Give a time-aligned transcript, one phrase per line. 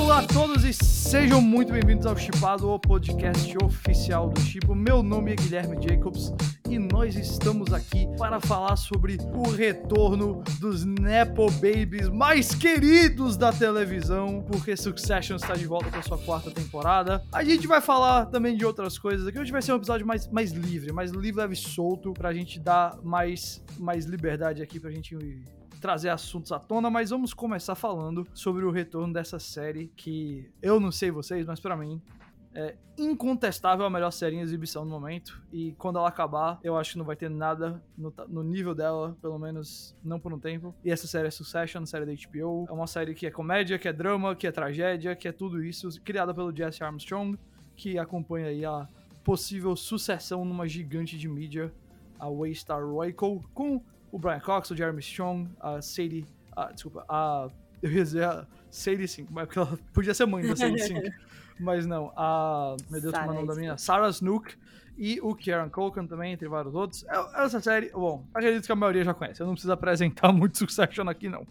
[0.00, 4.74] Olá a todos e sejam muito bem-vindos ao Chipado, o podcast oficial do Chipo.
[4.74, 6.32] Meu nome é Guilherme Jacobs
[6.68, 13.52] e nós estamos aqui para falar sobre o retorno dos Nepo Babies mais queridos da
[13.52, 17.22] televisão, porque Succession está de volta com a sua quarta temporada.
[17.30, 19.38] A gente vai falar também de outras coisas aqui.
[19.38, 22.58] Hoje vai ser um episódio mais, mais livre, mais livre, leve e solto, pra gente
[22.58, 25.14] dar mais, mais liberdade aqui pra gente
[25.80, 30.78] trazer assuntos à tona, mas vamos começar falando sobre o retorno dessa série que eu
[30.78, 32.00] não sei vocês, mas para mim
[32.54, 35.40] é incontestável a melhor série em exibição no momento.
[35.52, 39.16] E quando ela acabar, eu acho que não vai ter nada no, no, nível dela,
[39.22, 40.74] pelo menos não por um tempo.
[40.84, 42.66] E essa série é Succession, série da HBO.
[42.68, 45.62] É uma série que é comédia, que é drama, que é tragédia, que é tudo
[45.62, 47.38] isso, criada pelo Jesse Armstrong,
[47.76, 48.88] que acompanha aí a
[49.22, 51.72] possível sucessão numa gigante de mídia,
[52.18, 56.26] a Waystar Royco, com o Brian Cox, o Jeremy Strong, a Sadie.
[56.56, 57.48] A, desculpa, a.
[57.82, 61.00] Eu ia dizer a Sadie 5, mas porque ela podia ser mãe da Sadie 5.
[61.58, 62.76] mas não, a.
[62.90, 63.78] Meu Deus, como é o nome da minha?
[63.78, 64.54] Sarah Snook
[64.98, 67.04] e o Kieran Culkin também, entre vários outros.
[67.04, 69.40] É, essa série, bom, acredito que a maioria já conhece.
[69.40, 71.46] Eu não preciso apresentar muito Succession aqui, não.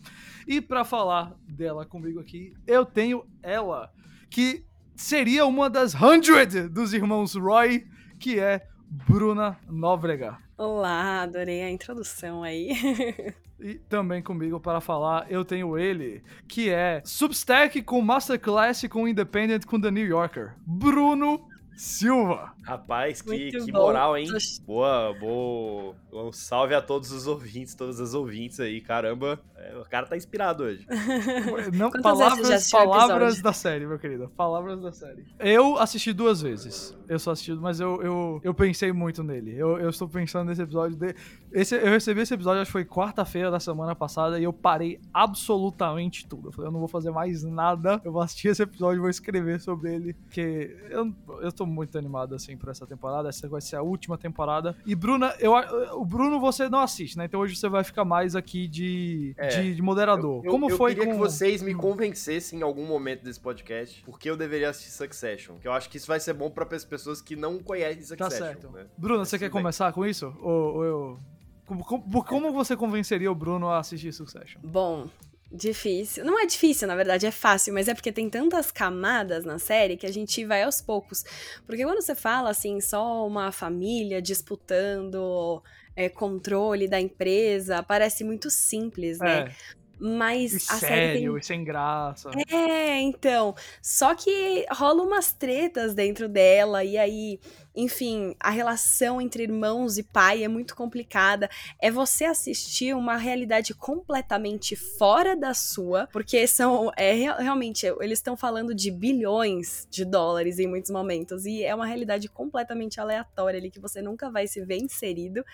[0.48, 3.92] E para falar dela comigo aqui, eu tenho ela,
[4.30, 4.64] que
[4.96, 7.88] seria uma das hundred dos irmãos Roy,
[8.20, 10.38] que é Bruna Nóbrega.
[10.58, 12.70] Olá, adorei a introdução aí.
[13.62, 19.66] E também comigo para falar, eu tenho ele, que é Substack com Masterclass com Independent
[19.66, 21.46] com The New Yorker, Bruno
[21.80, 22.52] Silva.
[22.62, 24.28] Rapaz, que, que moral, hein?
[24.68, 25.96] Boa, boa.
[26.12, 28.82] Um salve a todos os ouvintes, todas as ouvintes aí.
[28.82, 30.86] Caramba, é, o cara tá inspirado hoje.
[31.74, 34.30] Não, palavras, palavras da série, meu querido.
[34.36, 35.26] Palavras da série.
[35.40, 36.98] Eu assisti duas vezes.
[37.08, 39.56] Eu só assisti, mas eu, eu, eu pensei muito nele.
[39.56, 40.98] Eu, eu estou pensando nesse episódio.
[40.98, 41.16] De...
[41.52, 45.00] Esse, eu recebi esse episódio, acho que foi quarta-feira da semana passada, e eu parei
[45.14, 46.50] absolutamente tudo.
[46.50, 48.02] Eu falei, eu não vou fazer mais nada.
[48.04, 50.14] Eu vou assistir esse episódio e vou escrever sobre ele.
[50.14, 53.30] Porque eu, eu tô muito animado, assim, pra essa temporada.
[53.30, 54.76] Essa vai ser a última temporada.
[54.86, 55.54] E, Bruna, eu,
[55.94, 57.26] o Bruno você não assiste, né?
[57.26, 60.44] Então hoje você vai ficar mais aqui de, é, de, de, moderador.
[60.44, 61.20] Eu, Como eu, foi eu queria com...
[61.20, 65.56] que vocês me convencessem em algum momento desse podcast porque eu deveria assistir Succession.
[65.60, 68.18] Que eu acho que isso vai ser bom pra pessoas que não conhecem Succession.
[68.18, 68.70] Tá certo.
[68.70, 68.86] Né?
[68.98, 69.52] Bruno, você quer bem.
[69.52, 70.34] começar com isso?
[70.42, 71.20] Ou, ou eu...
[71.66, 74.60] Como, como, como, você convenceria o Bruno a assistir Succession?
[74.64, 75.08] Bom,
[75.52, 76.24] Difícil.
[76.24, 79.98] Não é difícil, na verdade, é fácil, mas é porque tem tantas camadas na série
[79.98, 81.24] que a gente vai aos poucos.
[81.66, 85.64] Porque quando você fala assim, só uma família disputando
[85.96, 89.40] é, controle da empresa, parece muito simples, né?
[89.40, 89.56] É.
[90.00, 91.40] Mas e sério, tem...
[91.40, 92.32] e sem graça.
[92.50, 93.54] É, então.
[93.82, 97.40] Só que rola umas tretas dentro dela, e aí
[97.76, 101.50] enfim, a relação entre irmãos e pai é muito complicada.
[101.80, 108.36] É você assistir uma realidade completamente fora da sua, porque são é, realmente eles estão
[108.36, 113.72] falando de bilhões de dólares em muitos momentos e é uma realidade completamente aleatória ali
[113.72, 115.46] que você nunca vai se ver inserido,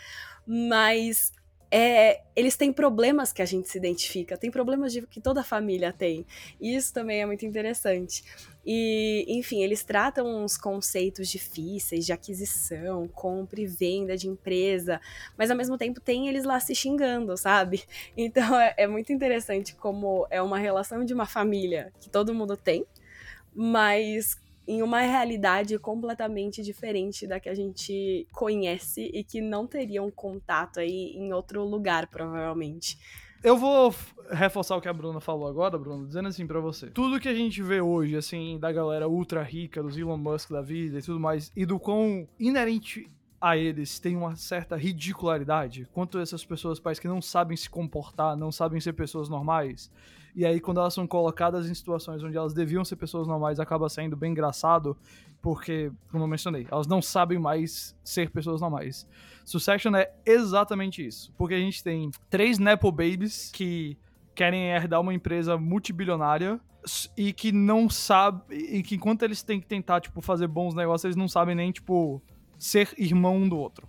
[0.47, 1.31] mas
[1.77, 5.91] é, eles têm problemas que a gente se identifica, tem problemas de, que toda família
[5.91, 6.25] tem.
[6.57, 8.23] E isso também é muito interessante.
[8.65, 15.01] E, enfim, eles tratam uns conceitos difíceis de aquisição, compra e venda de empresa,
[15.37, 17.83] mas ao mesmo tempo tem eles lá se xingando, sabe?
[18.15, 22.55] Então é, é muito interessante como é uma relação de uma família que todo mundo
[22.55, 22.85] tem,
[23.53, 24.37] mas
[24.67, 30.11] em uma realidade completamente diferente da que a gente conhece e que não teria um
[30.11, 32.97] contato aí em outro lugar, provavelmente.
[33.43, 33.93] Eu vou
[34.31, 36.89] reforçar o que a Bruna falou agora, Bruno, dizendo assim para você.
[36.89, 40.63] Tudo que a gente vê hoje, assim, da galera ultra rica, dos Elon Musk da
[40.63, 43.07] vida e tudo mais, e do quão inerente
[43.39, 48.35] a eles tem uma certa ridicularidade, quanto essas pessoas parece que não sabem se comportar,
[48.35, 49.91] não sabem ser pessoas normais.
[50.35, 53.87] E aí, quando elas são colocadas em situações onde elas deviam ser pessoas normais, acaba
[53.87, 54.97] sendo bem engraçado,
[55.41, 59.07] porque, como eu mencionei, elas não sabem mais ser pessoas normais.
[59.45, 61.31] Succession é exatamente isso.
[61.37, 63.97] Porque a gente tem três Nepo Babies que
[64.33, 66.59] querem herdar uma empresa multibilionária
[67.15, 71.05] e que não sabe e que enquanto eles têm que tentar tipo fazer bons negócios
[71.05, 72.21] eles não sabem nem tipo
[72.57, 73.87] ser irmão um do outro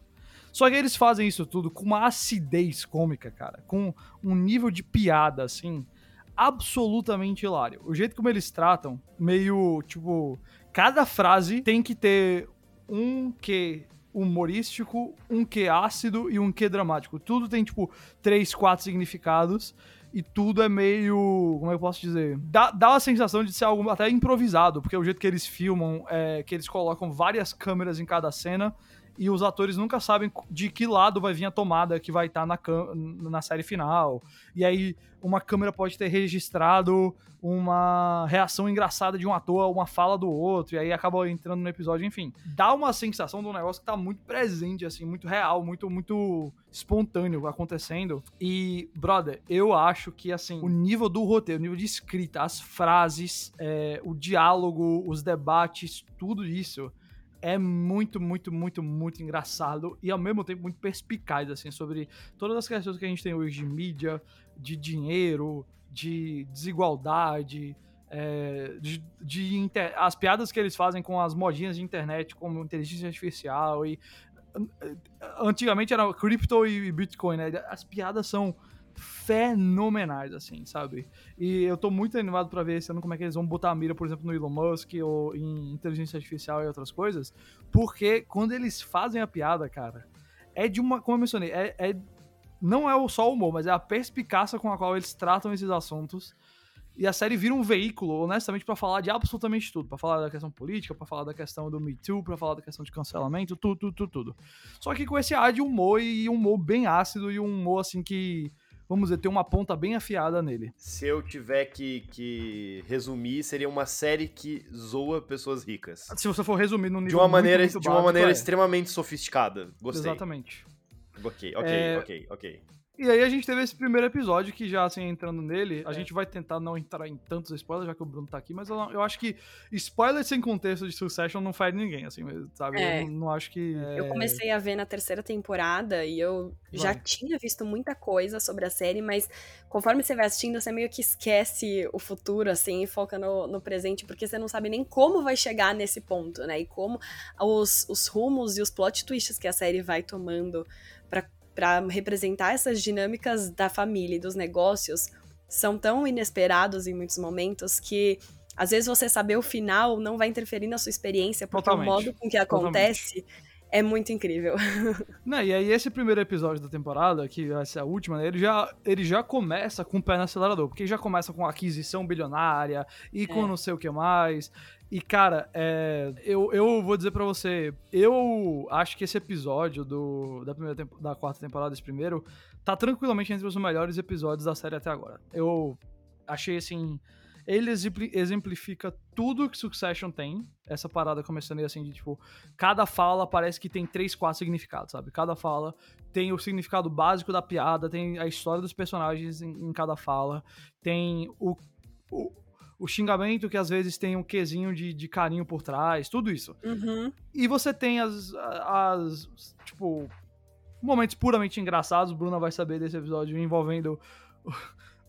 [0.53, 3.93] só que eles fazem isso tudo com uma acidez cômica cara com
[4.23, 5.87] um nível de piada assim
[6.37, 7.81] absolutamente hilário.
[7.85, 10.39] O jeito como eles tratam, meio, tipo,
[10.73, 12.49] cada frase tem que ter
[12.89, 13.87] um que
[14.21, 17.19] humorístico, um que ácido e um que dramático.
[17.19, 17.91] Tudo tem, tipo,
[18.23, 19.75] três, quatro significados
[20.13, 21.57] e tudo é meio.
[21.61, 22.39] Como é que eu posso dizer?
[22.39, 26.05] Dá, dá a sensação de ser algo até improvisado, porque o jeito que eles filmam
[26.09, 28.75] é que eles colocam várias câmeras em cada cena
[29.19, 32.47] e os atores nunca sabem de que lado vai vir a tomada que vai estar
[32.47, 34.23] tá na, na série final.
[34.55, 40.17] E aí uma câmera pode ter registrado uma reação engraçada de um ator uma fala
[40.17, 42.33] do outro, e aí acaba entrando no episódio, enfim.
[42.45, 46.53] Dá uma sensação de um negócio que tá muito presente, assim, muito real, muito, muito
[46.71, 48.23] espontâneo acontecendo.
[48.41, 52.61] E, brother, eu acho que, assim, o nível do roteiro, o nível de escrita, as
[52.61, 56.91] frases, é, o diálogo, os debates, tudo isso
[57.47, 62.57] é muito, muito, muito, muito engraçado e ao mesmo tempo muito perspicaz, assim, sobre todas
[62.57, 64.21] as questões que a gente tem hoje de mídia,
[64.57, 67.77] de dinheiro, de desigualdade,
[68.11, 69.95] é, de, de inter...
[69.97, 73.97] as piadas que eles fazem com as modinhas de internet, como inteligência artificial e
[75.39, 77.53] antigamente era cripto e bitcoin, né?
[77.69, 78.57] As piadas são
[78.97, 81.07] fenomenais, assim, sabe?
[81.39, 83.71] E eu tô muito animado para ver esse ano como é que eles vão botar
[83.71, 87.33] a mira, por exemplo, no Elon Musk ou em inteligência artificial e outras coisas,
[87.71, 90.07] porque quando eles fazem a piada, cara,
[90.55, 91.97] é de uma, como eu mencionei, é, é
[92.61, 95.71] não é só o humor, mas é a perspicácia com a qual eles tratam esses
[95.71, 96.35] assuntos.
[96.97, 99.87] E a série vira um veículo, honestamente, para falar de absolutamente tudo.
[99.87, 102.63] para falar da questão política, para falar da questão do Me Too, pra falar da
[102.63, 104.37] questão de cancelamento, tudo, tudo, tudo, tudo.
[104.81, 107.81] Só que com esse ar de humor e um humor bem ácido e um humor,
[107.81, 108.51] assim, que
[108.89, 110.73] vamos dizer, tem uma ponta bem afiada nele.
[110.77, 116.09] Se eu tiver que, que resumir, seria uma série que zoa pessoas ricas.
[116.17, 118.33] Se você for resumir no nível de uma maneira, muito, muito de uma maneira é.
[118.33, 119.71] extremamente sofisticada.
[119.81, 120.11] Gostei.
[120.11, 120.65] Exatamente.
[121.25, 121.99] Ok, ok, é...
[121.99, 122.61] ok, ok.
[122.99, 125.95] E aí a gente teve esse primeiro episódio que já, assim, entrando nele, a é.
[125.95, 128.71] gente vai tentar não entrar em tantos spoilers, já que o Bruno tá aqui, mas
[128.71, 129.37] eu, eu acho que
[129.73, 132.23] spoiler sem contexto de Succession não faz ninguém, assim,
[132.55, 132.81] sabe?
[132.81, 133.03] É.
[133.03, 133.77] Eu não, não, acho que...
[133.77, 134.01] É...
[134.01, 136.81] Eu comecei a ver na terceira temporada e eu vai.
[136.81, 139.29] já tinha visto muita coisa sobre a série, mas
[139.69, 143.61] conforme você vai assistindo, você meio que esquece o futuro, assim, e foca no, no
[143.61, 146.61] presente, porque você não sabe nem como vai chegar nesse ponto, né?
[146.61, 146.99] E como
[147.39, 150.67] os, os rumos e os plot twists que a série vai tomando
[151.11, 151.23] para
[151.57, 155.09] para representar essas dinâmicas da família e dos negócios
[155.49, 158.19] são tão inesperados em muitos momentos que
[158.57, 161.89] às vezes você saber o final não vai interferir na sua experiência, porque Totalmente.
[161.89, 164.55] o modo com que acontece Totalmente é muito incrível.
[165.25, 168.39] Não, e aí esse primeiro episódio da temporada, que vai ser a última, né, ele
[168.39, 172.87] já, ele já começa com o pé no acelerador, porque já começa com aquisição bilionária
[173.13, 173.49] e com é.
[173.49, 174.51] não sei o que mais.
[174.91, 180.43] E, cara, é, eu, eu vou dizer para você, eu acho que esse episódio do,
[180.45, 182.25] da, primeira da quarta temporada, esse primeiro,
[182.65, 185.21] tá tranquilamente entre os melhores episódios da série até agora.
[185.35, 185.77] Eu
[186.27, 186.99] achei, assim,
[187.47, 190.47] ele exemplifica tudo que Succession tem.
[190.67, 192.19] Essa parada começando aí assim, de tipo,
[192.57, 195.11] cada fala parece que tem três, quatro significados, sabe?
[195.13, 195.75] Cada fala
[196.13, 200.43] tem o significado básico da piada, tem a história dos personagens em, em cada fala,
[200.83, 201.55] tem o,
[202.11, 202.33] o,
[202.79, 206.57] o, xingamento que às vezes tem um quesinho de, de carinho por trás, tudo isso.
[206.65, 207.13] Uhum.
[207.33, 210.09] E você tem as, as, tipo,
[210.83, 212.13] momentos puramente engraçados.
[212.13, 214.01] Bruna vai saber desse episódio envolvendo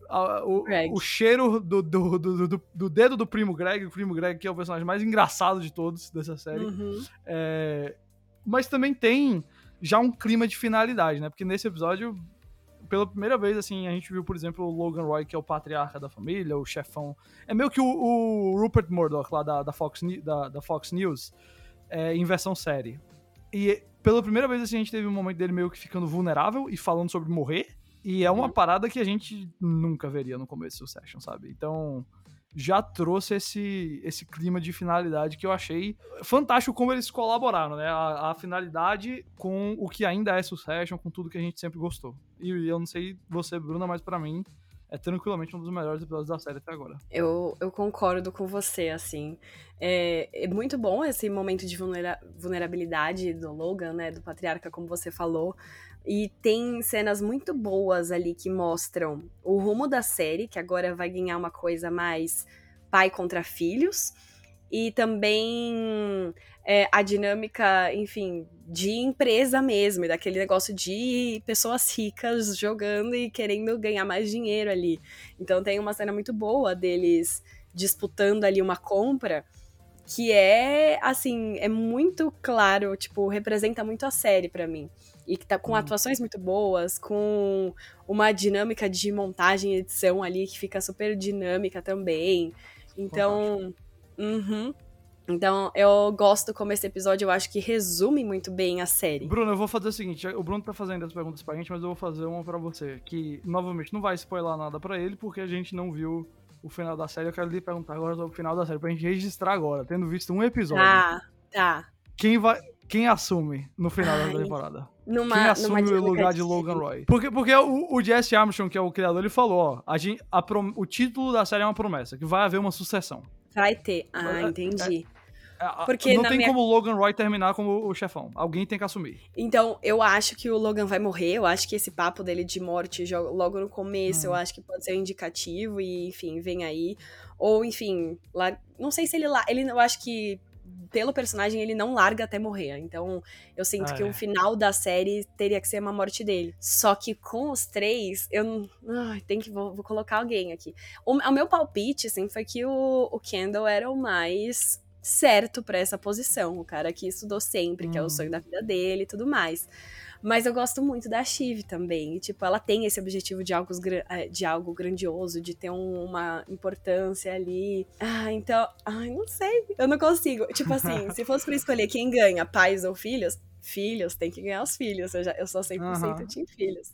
[0.10, 4.40] a, o, o, cheiro do, do, do, do, dedo do primo Greg, o primo Greg,
[4.40, 6.66] que é o personagem mais engraçado de todos dessa série.
[6.66, 7.04] Uhum.
[7.26, 7.96] É,
[8.46, 9.44] mas também tem
[9.82, 11.30] já um clima de finalidade, né?
[11.30, 12.18] Porque nesse episódio,
[12.88, 15.44] pela primeira vez, assim, a gente viu, por exemplo, o Logan Roy, que é o
[15.44, 17.16] patriarca da família, o chefão.
[17.46, 21.34] É meio que o, o Rupert Murdoch lá da, da, Fox, da, da Fox News,
[21.90, 23.00] é, em versão série.
[23.54, 26.70] E pela primeira vez, assim, a gente teve um momento dele meio que ficando vulnerável
[26.70, 27.76] e falando sobre morrer.
[28.04, 28.52] E é uma uhum.
[28.52, 31.50] parada que a gente nunca veria no começo do Session, sabe?
[31.50, 32.06] Então,
[32.56, 37.88] já trouxe esse, esse clima de finalidade que eu achei fantástico como eles colaboraram, né?
[37.88, 41.78] A, a, finalidade com o que ainda é Succession, com tudo que a gente sempre
[41.78, 42.16] gostou.
[42.40, 44.44] E eu não sei você, Bruna, mas para mim
[44.90, 46.98] é tranquilamente um dos melhores episódios da série até agora.
[47.12, 49.38] Eu, eu concordo com você, assim.
[49.80, 54.12] É, é muito bom esse momento de vulnera vulnerabilidade do Logan, né?
[54.12, 55.56] Do patriarca, como você falou.
[56.06, 61.10] E tem cenas muito boas ali que mostram o rumo da série, que agora vai
[61.10, 62.46] ganhar uma coisa mais
[62.90, 64.14] pai contra filhos.
[64.72, 66.34] E também
[66.70, 73.32] é, a dinâmica, enfim, de empresa mesmo, e daquele negócio de pessoas ricas jogando e
[73.32, 75.00] querendo ganhar mais dinheiro ali.
[75.40, 77.42] Então tem uma cena muito boa deles
[77.74, 79.46] disputando ali uma compra
[80.06, 84.90] que é assim, é muito claro, tipo, representa muito a série para mim
[85.26, 85.78] e que tá com uhum.
[85.78, 87.74] atuações muito boas, com
[88.06, 92.54] uma dinâmica de montagem e edição ali que fica super dinâmica também.
[92.98, 93.74] Então,
[94.18, 94.74] uhum.
[95.28, 99.28] Então, eu gosto como esse episódio, eu acho que resume muito bem a série.
[99.28, 101.82] Bruno, eu vou fazer o seguinte, o Bruno tá fazendo as perguntas pra gente, mas
[101.82, 105.42] eu vou fazer uma pra você, que, novamente, não vai spoiler nada pra ele, porque
[105.42, 106.28] a gente não viu
[106.64, 107.28] o final da série.
[107.28, 110.08] Eu quero lhe perguntar agora sobre o final da série, pra gente registrar agora, tendo
[110.08, 110.84] visto um episódio.
[110.84, 111.88] Ah, tá.
[112.16, 114.88] Quem vai quem assume no final Ai, da temporada?
[115.06, 117.06] Numa, quem assume o lugar de Logan Roy?
[117.06, 120.24] Porque, porque o, o Jesse Armstrong, que é o criador, ele falou, ó, a gente,
[120.32, 120.44] a,
[120.76, 123.24] o título da série é uma promessa, que vai haver uma sucessão.
[123.54, 124.08] Vai ter.
[124.14, 125.06] Ah, é, entendi.
[125.06, 125.17] É,
[125.86, 126.48] Porque não tem minha...
[126.48, 128.32] como o Logan Roy terminar como o chefão.
[128.36, 129.20] Alguém tem que assumir.
[129.36, 131.34] Então, eu acho que o Logan vai morrer.
[131.34, 134.30] Eu acho que esse papo dele de morte logo no começo, hum.
[134.32, 135.82] eu acho que pode ser um indicativo.
[135.82, 136.98] E, enfim, vem aí.
[137.38, 138.58] Ou, enfim, lá...
[138.78, 139.44] não sei se ele lá.
[139.48, 140.40] Ele, eu acho que
[140.92, 142.78] pelo personagem, ele não larga até morrer.
[142.78, 143.22] Então,
[143.56, 144.06] eu sinto ah, que é.
[144.06, 146.56] o final da série teria que ser uma morte dele.
[146.60, 150.74] Só que com os três, eu ai, tem que vou, vou, colocar alguém aqui.
[151.06, 155.78] O, o, meu palpite, assim, foi que o, o Kendall era o mais certo para
[155.78, 157.92] essa posição, o cara que estudou sempre, hum.
[157.92, 158.32] que é o sonho hum.
[158.32, 159.68] da vida dele e tudo mais.
[160.22, 162.16] Mas eu gosto muito da Shiv também.
[162.16, 163.72] E, tipo, ela tem esse objetivo de algo,
[164.10, 167.88] eh, de algo grandioso, de ter um, uma importância ali.
[168.00, 168.68] Ah, então.
[168.84, 169.66] Ai, não sei.
[169.78, 170.48] Eu não consigo.
[170.48, 174.64] Tipo assim, se fosse pra escolher quem ganha, pais ou filhos, filhos, tem que ganhar
[174.64, 175.14] os filhos.
[175.14, 176.28] Eu, já, eu sou 100% uhum.
[176.28, 176.94] team filhos.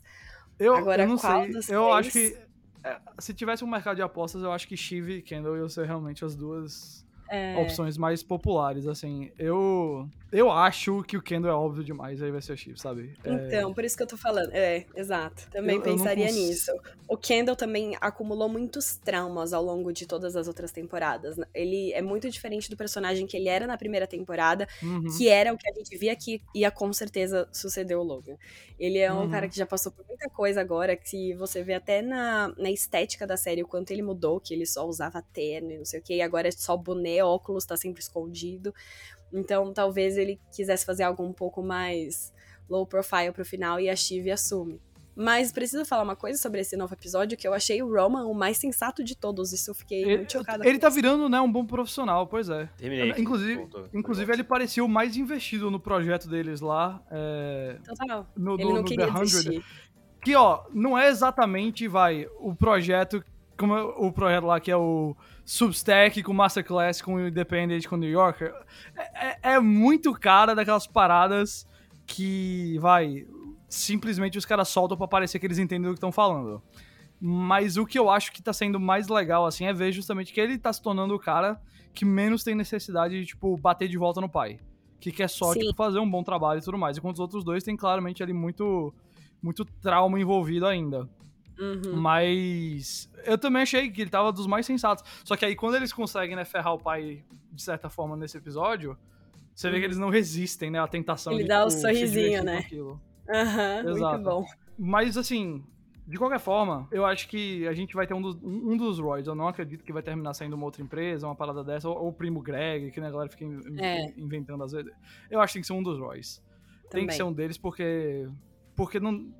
[0.58, 1.30] Eu, Agora, eu não sei.
[1.30, 1.94] eu três...
[1.94, 2.38] acho que.
[2.84, 5.86] É, se tivesse um mercado de apostas, eu acho que Shiv e Kendall iam ser
[5.86, 7.56] realmente as duas é...
[7.56, 9.30] opções mais populares, assim.
[9.38, 13.16] Eu eu acho que o Kendall é óbvio demais, aí vai ser o Chief, sabe?
[13.22, 13.32] É...
[13.32, 14.50] Então, por isso que eu tô falando.
[14.52, 15.48] É, exato.
[15.48, 16.72] Também eu, pensaria eu nisso.
[17.06, 21.36] O Kendall também acumulou muitos traumas ao longo de todas as outras temporadas.
[21.36, 21.46] Né?
[21.54, 25.04] Ele é muito diferente do personagem que ele era na primeira temporada, uhum.
[25.16, 28.36] que era o que a gente via que ia com certeza suceder o Logan.
[28.76, 29.30] Ele é um uhum.
[29.30, 33.24] cara que já passou por muita coisa agora, que você vê até na, na estética
[33.24, 36.02] da série o quanto ele mudou, que ele só usava terno e não sei o
[36.02, 36.76] que, e agora é só
[37.22, 38.74] óculos, tá sempre escondido.
[39.32, 42.32] Então, talvez ele quisesse fazer algo um pouco mais
[42.68, 44.80] low profile pro final e a Shiv assume.
[45.16, 48.34] Mas preciso falar uma coisa sobre esse novo episódio, que eu achei o Roman o
[48.34, 49.52] mais sensato de todos.
[49.52, 50.66] Isso eu fiquei ele, muito chocada.
[50.66, 52.68] Ele tá virando, né, um bom profissional, pois é.
[52.76, 53.14] Terminei.
[53.16, 57.00] Inclusive, inclusive ele parecia o mais investido no projeto deles lá.
[57.10, 58.26] É, Total.
[58.36, 59.64] No, ele no, não no queria desistir.
[60.20, 63.22] Que, ó, não é exatamente, vai, o projeto,
[63.58, 68.52] como o projeto lá que é o Substack com Masterclass, com Independent, com New Yorker.
[68.96, 71.66] É, é, é muito cara daquelas paradas
[72.06, 73.26] que, vai,
[73.68, 76.62] simplesmente os caras soltam pra parecer que eles entendem o que estão falando.
[77.20, 80.40] Mas o que eu acho que tá sendo mais legal, assim, é ver justamente que
[80.40, 81.60] ele tá se tornando o cara
[81.94, 84.58] que menos tem necessidade de, tipo, bater de volta no pai.
[85.00, 86.98] Que quer só, tipo, fazer um bom trabalho e tudo mais.
[86.98, 88.92] Enquanto os outros dois têm claramente ali muito,
[89.40, 91.08] muito trauma envolvido ainda.
[91.58, 91.96] Uhum.
[91.96, 95.04] Mas eu também achei que ele tava dos mais sensatos.
[95.24, 98.98] Só que aí quando eles conseguem, né, ferrar o pai de certa forma nesse episódio,
[99.54, 99.84] você vê que uhum.
[99.84, 102.66] eles não resistem, né, à tentação ele de dá tipo, o sorrisinho, né?
[103.32, 104.44] Aham, uhum, muito bom.
[104.78, 105.64] Mas assim,
[106.06, 109.26] de qualquer forma, eu acho que a gente vai ter um dos, um dos Royds.
[109.26, 112.08] Eu não acredito que vai terminar saindo uma outra empresa, uma parada dessa, ou, ou
[112.08, 113.44] o primo Greg, que né, a galera fica
[113.78, 114.12] é.
[114.18, 114.92] inventando às vezes.
[115.30, 116.42] Eu acho que tem que ser um dos Royds.
[116.90, 118.28] Tem que ser um deles porque.
[118.76, 119.32] Porque não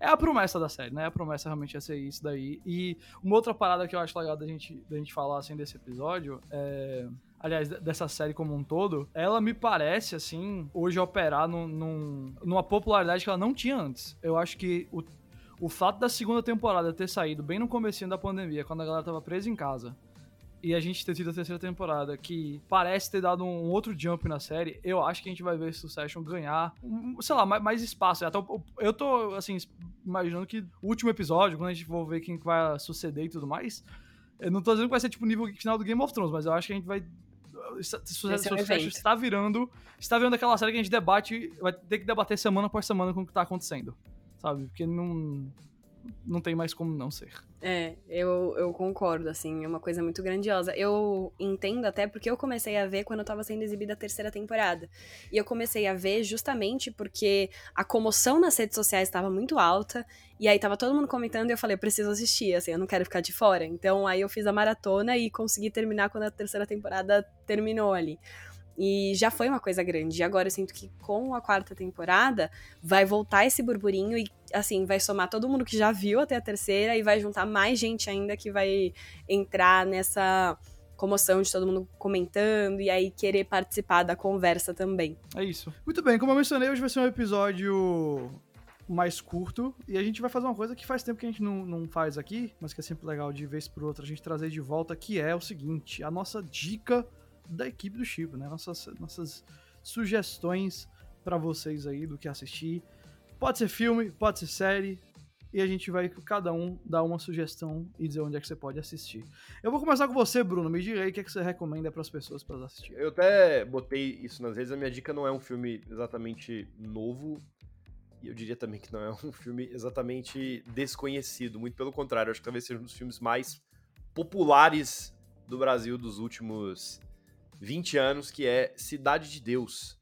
[0.00, 1.06] é a promessa da série, né?
[1.06, 2.60] A promessa realmente é ser isso daí.
[2.64, 5.76] E uma outra parada que eu acho legal da gente, da gente falar, assim, desse
[5.76, 7.06] episódio é
[7.40, 12.62] aliás, dessa série como um todo, ela me parece, assim, hoje operar num, num, numa
[12.62, 14.18] popularidade que ela não tinha antes.
[14.22, 15.02] Eu acho que o,
[15.60, 19.04] o fato da segunda temporada ter saído bem no comecinho da pandemia, quando a galera
[19.04, 19.96] tava presa em casa,
[20.60, 24.28] e a gente ter tido a terceira temporada que parece ter dado um outro jump
[24.28, 26.74] na série, eu acho que a gente vai ver Succession ganhar,
[27.20, 28.26] sei lá, mais, espaço.
[28.26, 28.38] Até
[28.78, 29.56] eu tô, assim,
[30.08, 33.46] imaginando que o último episódio, quando a gente for ver quem vai suceder e tudo
[33.46, 33.84] mais,
[34.40, 36.32] eu não tô dizendo que vai ser tipo o nível final do Game of Thrones,
[36.32, 37.04] mas eu acho que a gente vai
[37.82, 42.38] Succession está virando está virando aquela série que a gente debate vai ter que debater
[42.38, 43.94] semana após semana com o que tá acontecendo
[44.38, 44.66] sabe?
[44.66, 45.46] Porque não
[46.24, 47.32] não tem mais como não ser.
[47.60, 50.76] É, eu, eu concordo, assim, é uma coisa muito grandiosa.
[50.76, 54.88] Eu entendo até porque eu comecei a ver quando estava sendo exibida a terceira temporada.
[55.32, 60.06] E eu comecei a ver justamente porque a comoção nas redes sociais estava muito alta,
[60.38, 62.86] e aí tava todo mundo comentando e eu falei, eu preciso assistir, assim, eu não
[62.86, 63.64] quero ficar de fora.
[63.64, 68.18] Então aí eu fiz a maratona e consegui terminar quando a terceira temporada terminou ali.
[68.78, 70.20] E já foi uma coisa grande.
[70.20, 72.48] E agora eu sinto que com a quarta temporada
[72.80, 76.40] vai voltar esse burburinho e, assim, vai somar todo mundo que já viu até a
[76.40, 78.94] terceira e vai juntar mais gente ainda que vai
[79.28, 80.56] entrar nessa
[80.96, 85.16] comoção de todo mundo comentando e aí querer participar da conversa também.
[85.34, 85.74] É isso.
[85.84, 88.30] Muito bem, como eu mencionei, hoje vai ser um episódio
[88.88, 91.42] mais curto e a gente vai fazer uma coisa que faz tempo que a gente
[91.42, 94.22] não, não faz aqui, mas que é sempre legal de vez por outra a gente
[94.22, 97.06] trazer de volta, que é o seguinte, a nossa dica
[97.48, 98.48] da equipe do Chico, né?
[98.48, 99.44] Nossas, nossas
[99.82, 100.88] sugestões
[101.24, 102.82] para vocês aí do que assistir.
[103.38, 105.00] Pode ser filme, pode ser série,
[105.52, 108.56] e a gente vai cada um dar uma sugestão e dizer onde é que você
[108.56, 109.24] pode assistir.
[109.62, 110.68] Eu vou começar com você, Bruno.
[110.68, 112.92] Me diga aí o que, é que você recomenda para as pessoas para assistir.
[112.92, 114.70] Eu até botei isso nas redes.
[114.72, 117.42] A minha dica não é um filme exatamente novo.
[118.22, 121.58] E eu diria também que não é um filme exatamente desconhecido.
[121.58, 123.62] Muito pelo contrário, acho que talvez seja um dos filmes mais
[124.12, 125.14] populares
[125.46, 127.00] do Brasil dos últimos
[127.60, 129.98] 20 anos, que é Cidade de Deus.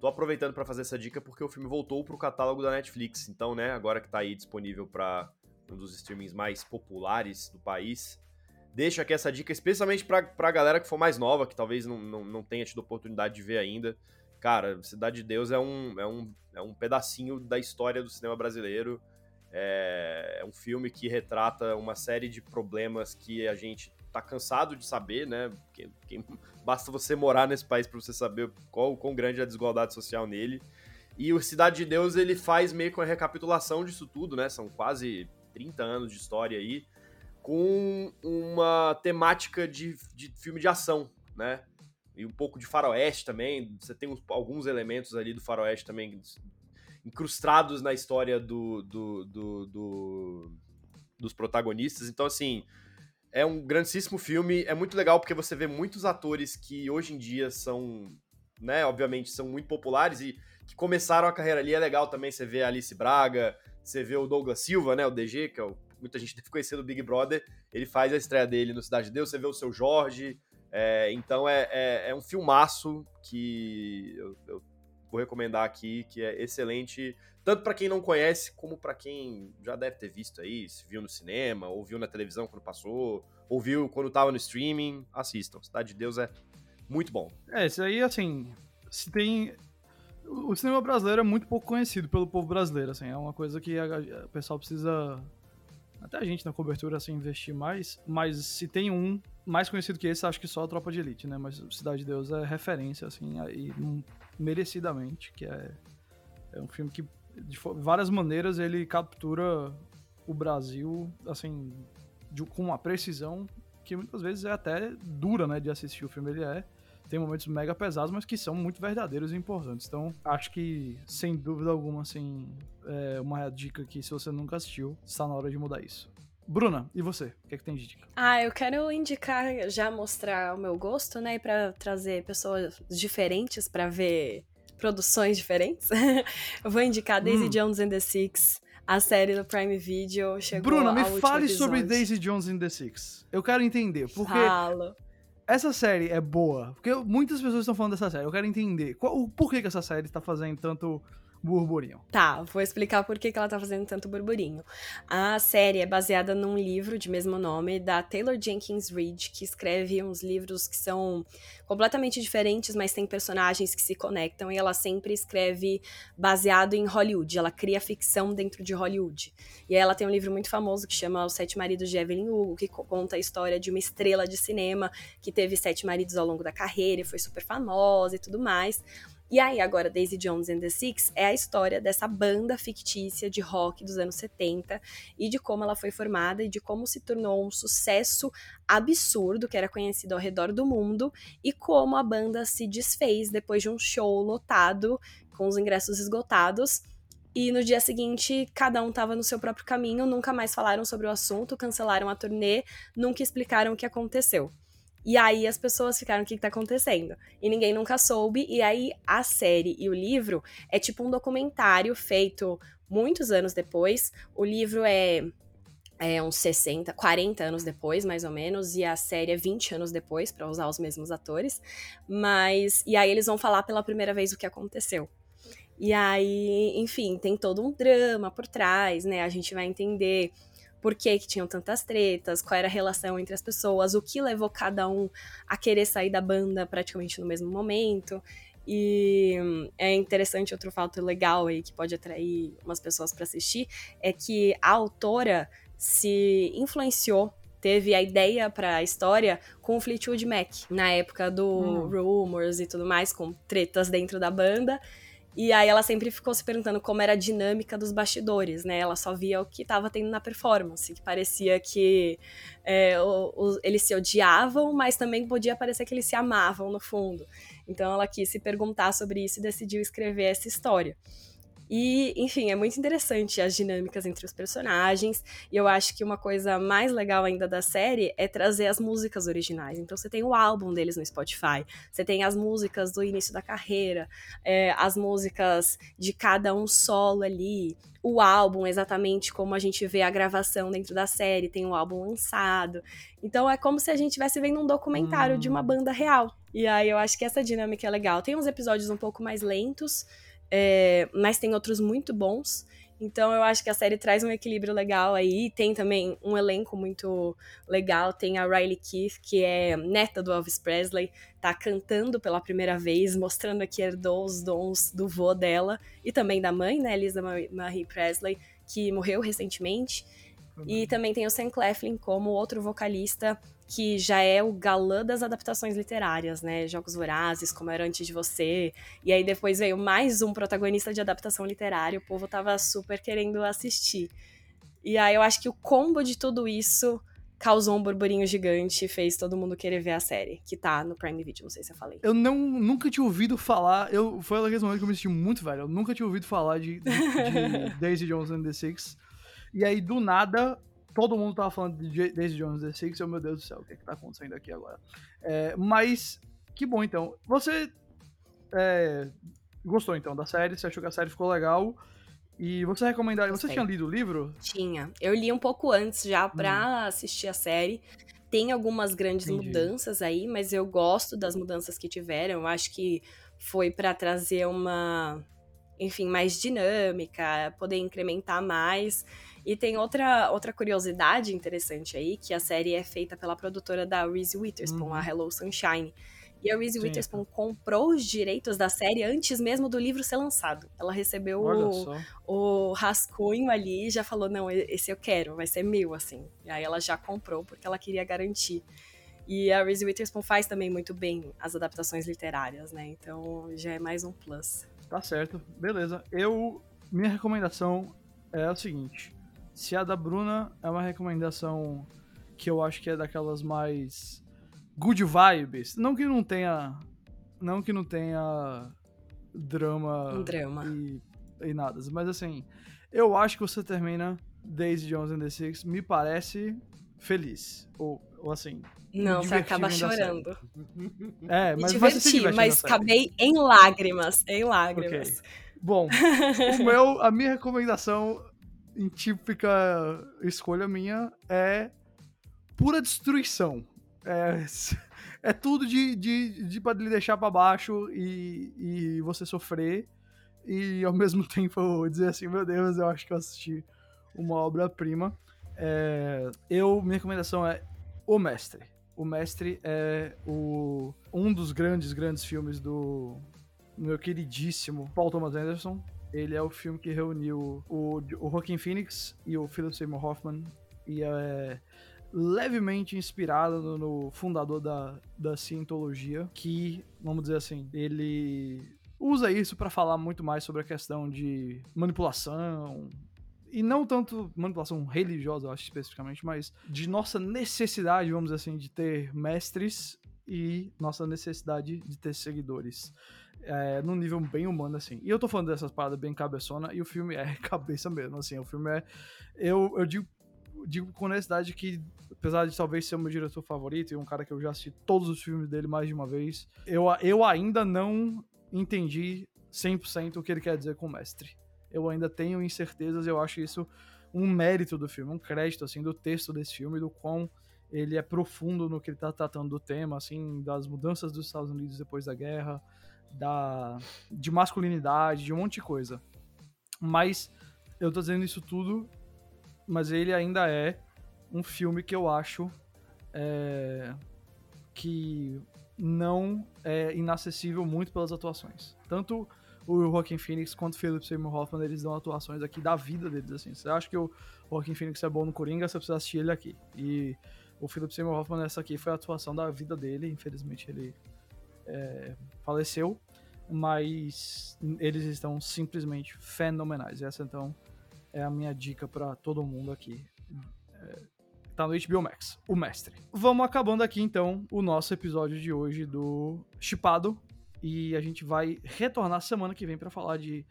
[0.00, 3.28] Tô aproveitando para fazer essa dica porque o filme voltou pro catálogo da Netflix.
[3.28, 5.30] Então, né, agora que tá aí disponível para
[5.70, 8.20] um dos streamings mais populares do país,
[8.74, 11.98] deixo aqui essa dica especialmente pra, pra galera que for mais nova, que talvez não,
[11.98, 13.96] não, não tenha tido oportunidade de ver ainda.
[14.40, 18.36] Cara, Cidade de Deus é um, é um, é um pedacinho da história do cinema
[18.36, 19.00] brasileiro.
[19.52, 24.76] É, é um filme que retrata uma série de problemas que a gente tá cansado
[24.76, 25.50] de saber, né?
[25.72, 26.24] Quem, quem,
[26.64, 30.26] basta você morar nesse país para você saber qual quão grande é a desigualdade social
[30.26, 30.60] nele.
[31.16, 34.48] E o Cidade de Deus ele faz meio com a recapitulação disso tudo, né?
[34.48, 36.86] São quase 30 anos de história aí,
[37.42, 41.62] com uma temática de, de filme de ação, né?
[42.16, 43.76] E um pouco de faroeste também.
[43.80, 46.20] Você tem uns, alguns elementos ali do faroeste também
[47.04, 50.52] incrustados na história do, do, do, do
[51.20, 52.08] dos protagonistas.
[52.08, 52.64] Então, assim,
[53.32, 57.18] é um grandíssimo filme, é muito legal porque você vê muitos atores que hoje em
[57.18, 58.12] dia são,
[58.60, 61.74] né, obviamente são muito populares e que começaram a carreira ali.
[61.74, 65.10] É legal também você ver a Alice Braga, você vê o Douglas Silva, né, o
[65.10, 68.46] DG, que é o, muita gente deve conhecer do Big Brother, ele faz a estreia
[68.46, 70.38] dele no Cidade de Deus, você vê o seu Jorge,
[70.72, 74.62] é, então é, é, é, um filmaço que eu, eu
[75.10, 77.16] vou recomendar aqui, que é excelente
[77.50, 81.02] tanto para quem não conhece, como para quem já deve ter visto aí, se viu
[81.02, 85.60] no cinema, ou viu na televisão quando passou, ou viu quando tava no streaming, assistam.
[85.60, 86.30] Cidade de Deus é
[86.88, 87.28] muito bom.
[87.48, 88.52] É, isso aí, assim,
[88.88, 89.52] se tem...
[90.24, 93.74] O cinema brasileiro é muito pouco conhecido pelo povo brasileiro, assim, é uma coisa que
[93.80, 95.20] o pessoal precisa,
[96.00, 100.06] até a gente na cobertura, assim, investir mais, mas se tem um mais conhecido que
[100.06, 103.08] esse, acho que só a Tropa de Elite, né, mas Cidade de Deus é referência,
[103.08, 104.04] assim, e
[104.38, 105.72] merecidamente, que é,
[106.52, 107.04] é um filme que
[107.36, 109.72] de várias maneiras ele captura
[110.26, 111.72] o Brasil, assim,
[112.30, 113.46] de, com uma precisão
[113.84, 116.30] que muitas vezes é até dura, né, de assistir o filme.
[116.30, 116.64] Ele é
[117.10, 119.88] tem momentos mega pesados, mas que são muito verdadeiros e importantes.
[119.88, 122.48] Então, acho que, sem dúvida alguma, assim,
[122.86, 126.08] é uma dica que, se você nunca assistiu, está na hora de mudar isso.
[126.46, 127.26] Bruna, e você?
[127.44, 128.06] O que, é que tem de dica?
[128.14, 131.34] Ah, eu quero indicar, já mostrar o meu gosto, né?
[131.34, 134.44] E pra trazer pessoas diferentes para ver
[134.80, 135.88] produções diferentes.
[136.64, 137.48] eu vou indicar Daisy hum.
[137.50, 140.40] Jones and the Six, a série do Prime Video.
[140.40, 143.26] Chegou Bruna, me fale sobre Daisy Jones and the Six.
[143.30, 144.96] Eu quero entender, porque Falo.
[145.46, 146.72] essa série é boa.
[146.74, 148.24] Porque muitas pessoas estão falando dessa série.
[148.24, 151.00] Eu quero entender qual, o porquê que essa série está fazendo tanto
[151.42, 152.00] burburinho.
[152.10, 154.62] Tá, vou explicar por que, que ela tá fazendo tanto burburinho.
[155.08, 160.02] A série é baseada num livro de mesmo nome da Taylor Jenkins Reid, que escreve
[160.02, 161.24] uns livros que são
[161.70, 165.80] completamente diferentes, mas tem personagens que se conectam e ela sempre escreve
[166.18, 167.38] baseado em Hollywood.
[167.38, 169.32] Ela cria ficção dentro de Hollywood.
[169.68, 172.56] E ela tem um livro muito famoso que chama Os Sete Maridos de Evelyn Hugo,
[172.56, 174.90] que conta a história de uma estrela de cinema
[175.22, 178.82] que teve sete maridos ao longo da carreira e foi super famosa e tudo mais.
[179.30, 183.40] E aí, agora, Daisy Jones and the Six é a história dessa banda fictícia de
[183.40, 184.82] rock dos anos 70
[185.16, 188.32] e de como ela foi formada e de como se tornou um sucesso
[188.66, 191.12] absurdo que era conhecido ao redor do mundo
[191.44, 194.98] e como a banda se desfez depois de um show lotado
[195.36, 196.82] com os ingressos esgotados.
[197.32, 201.06] E no dia seguinte, cada um estava no seu próprio caminho, nunca mais falaram sobre
[201.06, 202.64] o assunto, cancelaram a turnê,
[202.96, 204.50] nunca explicaram o que aconteceu.
[205.04, 207.16] E aí as pessoas ficaram, o que, que tá acontecendo?
[207.40, 208.46] E ninguém nunca soube.
[208.48, 214.12] E aí a série e o livro é tipo um documentário feito muitos anos depois.
[214.34, 215.24] O livro é,
[216.00, 219.92] é uns 60, 40 anos depois, mais ou menos, e a série é 20 anos
[219.92, 221.60] depois, para usar os mesmos atores.
[222.08, 222.82] Mas.
[222.86, 225.06] E aí eles vão falar pela primeira vez o que aconteceu.
[225.78, 229.22] E aí, enfim, tem todo um drama por trás, né?
[229.22, 230.32] A gente vai entender
[230.80, 234.22] por que, que tinham tantas tretas, qual era a relação entre as pessoas, o que
[234.22, 235.10] levou cada um
[235.46, 238.22] a querer sair da banda praticamente no mesmo momento.
[238.66, 239.36] E
[239.76, 243.66] é interessante outro fato legal aí que pode atrair umas pessoas para assistir
[244.00, 245.48] é que a autora
[245.80, 251.46] se influenciou teve a ideia para a história com o Fleetwood Mac, na época do
[251.46, 251.88] hum.
[251.88, 254.80] Rumors e tudo mais, com tretas dentro da banda.
[255.36, 258.78] E aí ela sempre ficou se perguntando como era a dinâmica dos bastidores, né?
[258.78, 262.18] Ela só via o que estava tendo na performance, que parecia que
[262.64, 266.80] é, o, o, eles se odiavam, mas também podia parecer que eles se amavam no
[266.80, 267.24] fundo.
[267.68, 270.96] Então ela quis se perguntar sobre isso e decidiu escrever essa história.
[271.70, 275.22] E, enfim, é muito interessante as dinâmicas entre os personagens.
[275.52, 279.28] E eu acho que uma coisa mais legal ainda da série é trazer as músicas
[279.28, 279.78] originais.
[279.78, 283.40] Então você tem o álbum deles no Spotify, você tem as músicas do início da
[283.40, 284.08] carreira,
[284.44, 290.02] é, as músicas de cada um solo ali o álbum exatamente como a gente vê
[290.02, 292.82] a gravação dentro da série, tem o um álbum lançado.
[293.22, 295.38] Então é como se a gente estivesse vendo um documentário hum.
[295.38, 295.66] de uma hum.
[295.66, 296.34] banda real.
[296.52, 298.22] E aí eu acho que essa dinâmica é legal.
[298.22, 300.06] Tem uns episódios um pouco mais lentos,
[300.50, 302.66] é, mas tem outros muito bons.
[303.00, 305.50] Então eu acho que a série traz um equilíbrio legal aí.
[305.50, 307.34] Tem também um elenco muito
[307.66, 308.12] legal.
[308.12, 311.10] Tem a Riley Keith, que é neta do Elvis Presley,
[311.40, 316.42] tá cantando pela primeira vez, mostrando que herdou os dons do vô dela e também
[316.42, 318.36] da mãe, né, Elisa Marie Presley,
[318.66, 320.04] que morreu recentemente.
[320.66, 323.38] E também tem o Sam Claflin como outro vocalista
[323.70, 326.66] que já é o galã das adaptações literárias, né?
[326.66, 328.72] Jogos Vorazes, Como Era Antes de Você.
[329.04, 333.44] E aí depois veio mais um protagonista de adaptação literária, o povo tava super querendo
[333.44, 334.10] assistir.
[334.82, 337.00] E aí eu acho que o combo de tudo isso
[337.38, 340.94] causou um burburinho gigante e fez todo mundo querer ver a série, que tá no
[340.94, 341.98] Prime Video, não sei se eu falei.
[342.02, 345.42] Eu não, nunca tinha ouvido falar, eu, foi aquele momento que eu me senti muito
[345.42, 348.98] velho, eu nunca tinha ouvido falar de, de, de Daisy Jones and the Six.
[349.52, 350.58] E aí, do nada,
[350.94, 353.64] todo mundo tava falando de Daisy Jones The Six, oh meu Deus do céu, o
[353.64, 354.78] que é que tá acontecendo aqui agora?
[355.22, 356.20] É, mas,
[356.54, 357.14] que bom então.
[357.26, 357.70] Você
[358.52, 359.08] é,
[359.64, 361.76] gostou então da série, você achou que a série ficou legal,
[362.38, 364.34] e você recomendaria, você tinha lido o livro?
[364.40, 366.86] Tinha, eu li um pouco antes já pra hum.
[366.86, 367.82] assistir a série,
[368.30, 369.48] tem algumas grandes Entendi.
[369.48, 373.02] mudanças aí, mas eu gosto das mudanças que tiveram, eu acho que
[373.38, 375.22] foi para trazer uma,
[375.78, 379.04] enfim, mais dinâmica, poder incrementar mais,
[379.44, 384.06] e tem outra, outra curiosidade interessante aí, que a série é feita pela produtora da
[384.06, 384.94] Reese Witherspoon, uhum.
[384.94, 385.94] a Hello Sunshine.
[386.42, 386.86] E a Reese Sim.
[386.86, 390.70] Witherspoon comprou os direitos da série antes mesmo do livro ser lançado.
[390.78, 395.62] Ela recebeu o, o, rascunho ali e já falou: não, esse eu quero, vai ser
[395.62, 396.26] meu, assim.
[396.44, 398.64] E aí ela já comprou porque ela queria garantir.
[399.28, 402.86] E a Reese Witherspoon faz também muito bem as adaptações literárias, né?
[402.86, 404.66] Então já é mais um plus.
[404.88, 406.02] Tá certo, beleza.
[406.10, 406.62] Eu.
[406.90, 407.94] Minha recomendação
[408.32, 409.14] é o seguinte:
[409.54, 411.86] se a da Bruna é uma recomendação
[412.36, 414.24] que eu acho que é daquelas mais
[414.78, 416.78] good vibes, não que não tenha
[417.40, 418.70] não que não tenha
[419.34, 420.64] drama, um drama.
[420.66, 421.00] E,
[421.42, 422.44] e nada, mas assim,
[422.92, 426.56] eu acho que você termina Daisy Jones and the Six, me parece
[426.98, 430.36] feliz, ou, ou assim, não, você acaba chorando.
[431.28, 435.18] É, mas me diverti, mas acabei em lágrimas, em lágrimas.
[435.18, 435.30] Okay.
[435.62, 435.88] Bom,
[436.58, 438.24] o meu, a minha recomendação
[438.76, 439.48] em típica
[440.22, 441.70] escolha minha, é
[442.56, 443.64] pura destruição.
[444.04, 444.44] É,
[445.22, 449.88] é tudo de, de, de pra lhe deixar para baixo e, e você sofrer.
[450.46, 453.64] E ao mesmo tempo dizer assim, meu Deus, eu acho que eu assisti
[454.14, 455.16] uma obra-prima.
[455.56, 457.62] É, eu, minha recomendação é
[458.06, 458.64] O Mestre.
[458.96, 463.16] O Mestre é o, um dos grandes, grandes filmes do
[463.76, 469.16] meu queridíssimo Paul Thomas Anderson ele é o filme que reuniu o, o Joaquin Phoenix
[469.26, 470.44] e o Philip Seymour Hoffman
[470.86, 471.60] e é
[472.12, 478.60] levemente inspirado no, fundador da, da Cientologia, que, vamos dizer assim, ele
[478.98, 482.90] usa isso para falar muito mais sobre a questão de manipulação,
[483.52, 488.56] e não tanto manipulação religiosa, eu acho especificamente, mas de nossa necessidade, vamos dizer assim,
[488.56, 492.94] de ter mestres e nossa necessidade de ter seguidores
[493.42, 495.00] é, num nível bem humano, assim.
[495.02, 498.38] E eu tô falando dessas paradas bem cabeçona, e o filme é cabeça mesmo, assim.
[498.38, 498.84] O filme é.
[499.36, 500.06] Eu, eu digo,
[500.66, 504.24] digo com honestidade que, apesar de talvez ser o meu diretor favorito e um cara
[504.24, 507.64] que eu já assisti todos os filmes dele mais de uma vez, eu, eu ainda
[507.64, 511.36] não entendi 100% o que ele quer dizer com mestre.
[511.70, 513.66] Eu ainda tenho incertezas, eu acho isso
[514.12, 517.30] um mérito do filme, um crédito, assim, do texto desse filme, do quão
[517.70, 521.50] ele é profundo no que ele tá tratando do tema, assim, das mudanças dos Estados
[521.50, 522.60] Unidos depois da guerra,
[523.12, 523.78] da,
[524.10, 526.00] de masculinidade, de um monte de coisa.
[526.80, 527.30] Mas
[527.78, 528.88] eu tô dizendo isso tudo,
[529.66, 530.78] mas ele ainda é
[531.32, 532.50] um filme que eu acho
[533.12, 533.94] é,
[534.74, 535.40] que
[535.78, 538.76] não é inacessível muito pelas atuações.
[538.88, 539.26] Tanto
[539.66, 543.30] o Joaquin Phoenix quanto o Philip Seymour Hoffman, eles dão atuações aqui da vida deles,
[543.30, 543.54] assim.
[543.54, 544.10] Você acha que o
[544.50, 546.56] Joaquin Phoenix é bom no Coringa, você precisa assistir ele aqui.
[546.76, 547.16] E
[547.60, 550.94] o Philip Seymour Hoffman, essa aqui foi a atuação da vida dele, infelizmente ele
[551.70, 553.00] é, faleceu,
[553.48, 557.02] mas eles estão simplesmente fenomenais.
[557.02, 557.54] Essa então
[558.12, 560.04] é a minha dica para todo mundo aqui.
[560.74, 561.02] É,
[561.54, 562.94] tá no HBO Max, o mestre.
[563.12, 567.18] Vamos acabando aqui então o nosso episódio de hoje do Chipado
[567.62, 570.44] e a gente vai retornar semana que vem para falar de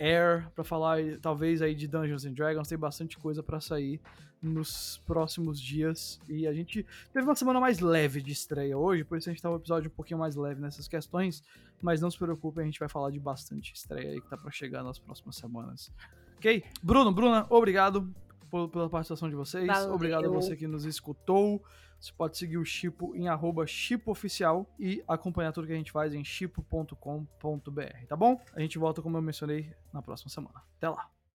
[0.00, 4.00] Air, para falar talvez aí de Dungeons and Dragons, tem bastante coisa para sair
[4.42, 6.18] nos próximos dias.
[6.28, 9.42] E a gente teve uma semana mais leve de estreia hoje, por isso a gente
[9.42, 11.42] tá um episódio um pouquinho mais leve nessas questões,
[11.82, 14.50] mas não se preocupe, a gente vai falar de bastante estreia aí que tá para
[14.50, 15.92] chegar nas próximas semanas.
[16.38, 16.64] OK?
[16.82, 18.12] Bruno, Bruna, obrigado
[18.50, 19.66] pela participação de vocês.
[19.66, 19.94] Valeu.
[19.94, 21.62] Obrigado a você que nos escutou.
[22.00, 26.14] Você pode seguir o Chipo em arroba chipooficial e acompanhar tudo que a gente faz
[26.14, 28.40] em chipo.com.br, tá bom?
[28.54, 30.62] A gente volta, como eu mencionei, na próxima semana.
[30.78, 31.19] Até lá!